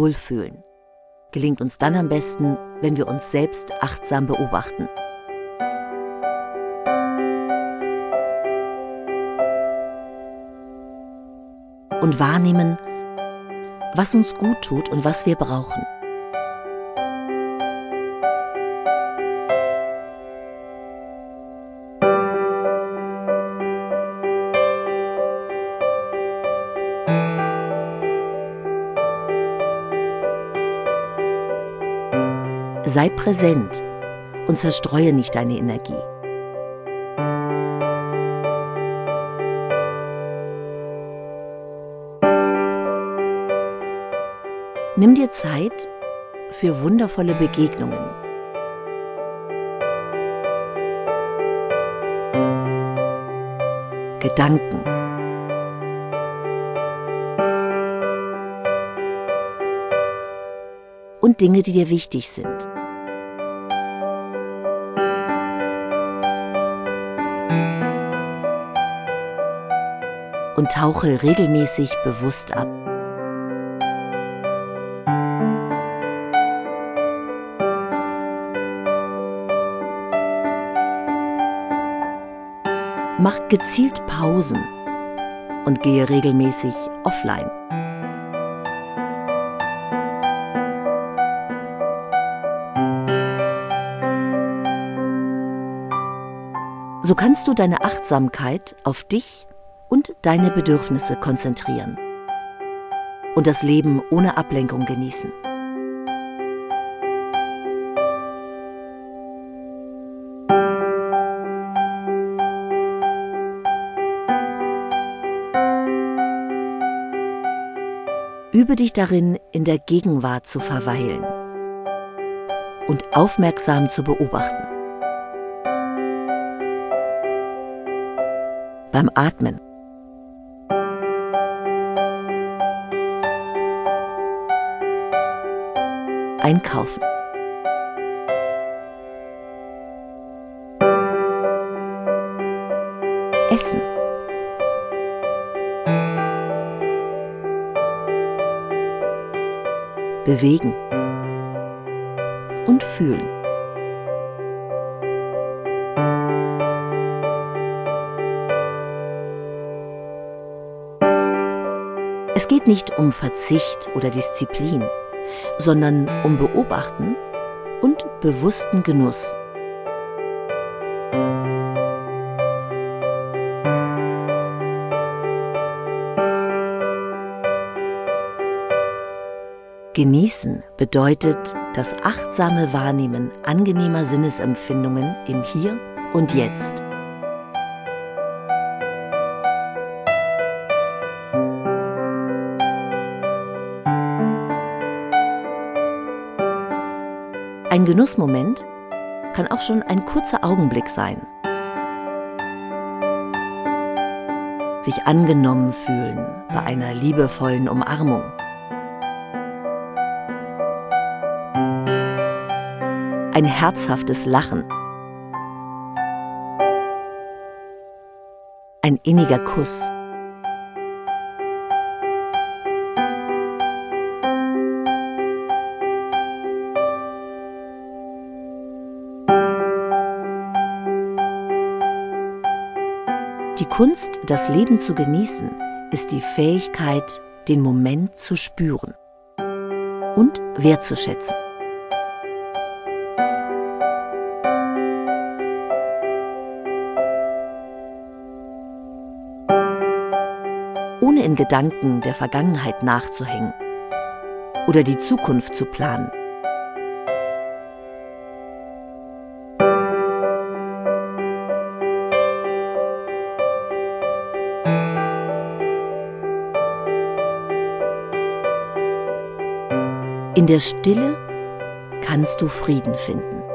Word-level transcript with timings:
Wohlfühlen 0.00 0.64
gelingt 1.30 1.60
uns 1.60 1.76
dann 1.76 1.94
am 1.94 2.08
besten, 2.08 2.56
wenn 2.80 2.96
wir 2.96 3.06
uns 3.06 3.30
selbst 3.30 3.70
achtsam 3.82 4.26
beobachten. 4.26 4.88
Und 12.00 12.18
wahrnehmen, 12.18 12.78
was 13.94 14.14
uns 14.14 14.34
gut 14.36 14.62
tut 14.62 14.88
und 14.88 15.04
was 15.04 15.26
wir 15.26 15.36
brauchen. 15.36 15.82
Sei 32.92 33.08
präsent 33.08 33.80
und 34.48 34.58
zerstreue 34.58 35.12
nicht 35.12 35.36
deine 35.36 35.56
Energie. 35.56 35.94
Nimm 44.96 45.14
dir 45.14 45.30
Zeit 45.30 45.88
für 46.50 46.82
wundervolle 46.82 47.34
Begegnungen. 47.34 48.10
Gedanken. 54.18 54.82
Und 61.20 61.40
Dinge, 61.40 61.62
die 61.62 61.72
dir 61.72 61.88
wichtig 61.88 62.28
sind. 62.28 62.79
Und 70.56 70.70
tauche 70.70 71.22
regelmäßig 71.22 71.90
bewusst 72.04 72.52
ab. 72.52 72.68
Mach 83.18 83.38
gezielt 83.48 84.06
Pausen 84.06 84.62
und 85.66 85.82
gehe 85.82 86.08
regelmäßig 86.08 86.74
offline. 87.04 87.50
So 97.10 97.16
kannst 97.16 97.48
du 97.48 97.54
deine 97.54 97.80
Achtsamkeit 97.80 98.76
auf 98.84 99.02
dich 99.02 99.48
und 99.88 100.14
deine 100.22 100.52
Bedürfnisse 100.52 101.16
konzentrieren 101.16 101.98
und 103.34 103.48
das 103.48 103.64
Leben 103.64 104.00
ohne 104.12 104.36
Ablenkung 104.36 104.86
genießen. 104.86 105.32
Übe 118.52 118.76
dich 118.76 118.92
darin, 118.92 119.36
in 119.50 119.64
der 119.64 119.80
Gegenwart 119.80 120.46
zu 120.46 120.60
verweilen 120.60 121.24
und 122.86 123.16
aufmerksam 123.16 123.88
zu 123.88 124.04
beobachten. 124.04 124.69
Beim 128.92 129.10
Atmen 129.14 129.60
einkaufen. 136.40 137.02
Essen. 143.50 143.80
Bewegen. 150.24 150.74
Und 152.66 152.82
fühlen. 152.82 153.39
Es 162.34 162.48
geht 162.48 162.66
nicht 162.66 162.98
um 162.98 163.12
Verzicht 163.12 163.88
oder 163.94 164.10
Disziplin 164.10 164.84
sondern 165.58 166.08
um 166.24 166.36
Beobachten 166.36 167.16
und 167.80 168.04
bewussten 168.20 168.82
Genuss. 168.82 169.34
Genießen 179.92 180.62
bedeutet 180.76 181.54
das 181.74 181.92
achtsame 182.04 182.72
Wahrnehmen 182.72 183.30
angenehmer 183.44 184.04
Sinnesempfindungen 184.04 185.14
im 185.26 185.42
Hier 185.42 185.78
und 186.14 186.32
Jetzt. 186.32 186.89
Ein 197.72 197.84
Genussmoment 197.84 198.64
kann 199.32 199.46
auch 199.46 199.60
schon 199.60 199.84
ein 199.84 200.04
kurzer 200.04 200.42
Augenblick 200.42 200.88
sein. 200.88 201.24
Sich 204.82 205.00
angenommen 205.04 205.72
fühlen 205.72 206.18
bei 206.48 206.64
einer 206.64 206.94
liebevollen 206.94 207.68
Umarmung. 207.68 208.24
Ein 213.34 213.44
herzhaftes 213.44 214.26
Lachen. 214.26 214.64
Ein 218.82 218.98
inniger 219.04 219.38
Kuss. 219.38 219.88
Kunst, 233.80 234.20
das 234.26 234.50
Leben 234.50 234.78
zu 234.78 234.94
genießen, 234.94 235.50
ist 235.90 236.10
die 236.10 236.20
Fähigkeit, 236.20 237.22
den 237.48 237.62
Moment 237.62 238.14
zu 238.14 238.36
spüren 238.36 238.92
und 240.16 240.38
wertzuschätzen. 240.58 241.34
Ohne 251.00 251.24
in 251.24 251.34
Gedanken 251.34 252.02
der 252.02 252.12
Vergangenheit 252.12 252.82
nachzuhängen 252.82 253.54
oder 254.66 254.82
die 254.82 254.98
Zukunft 254.98 255.54
zu 255.54 255.64
planen. 255.64 256.10
In 270.40 270.46
der 270.46 270.58
Stille 270.58 271.18
kannst 272.00 272.40
du 272.40 272.48
Frieden 272.48 272.94
finden. 272.94 273.49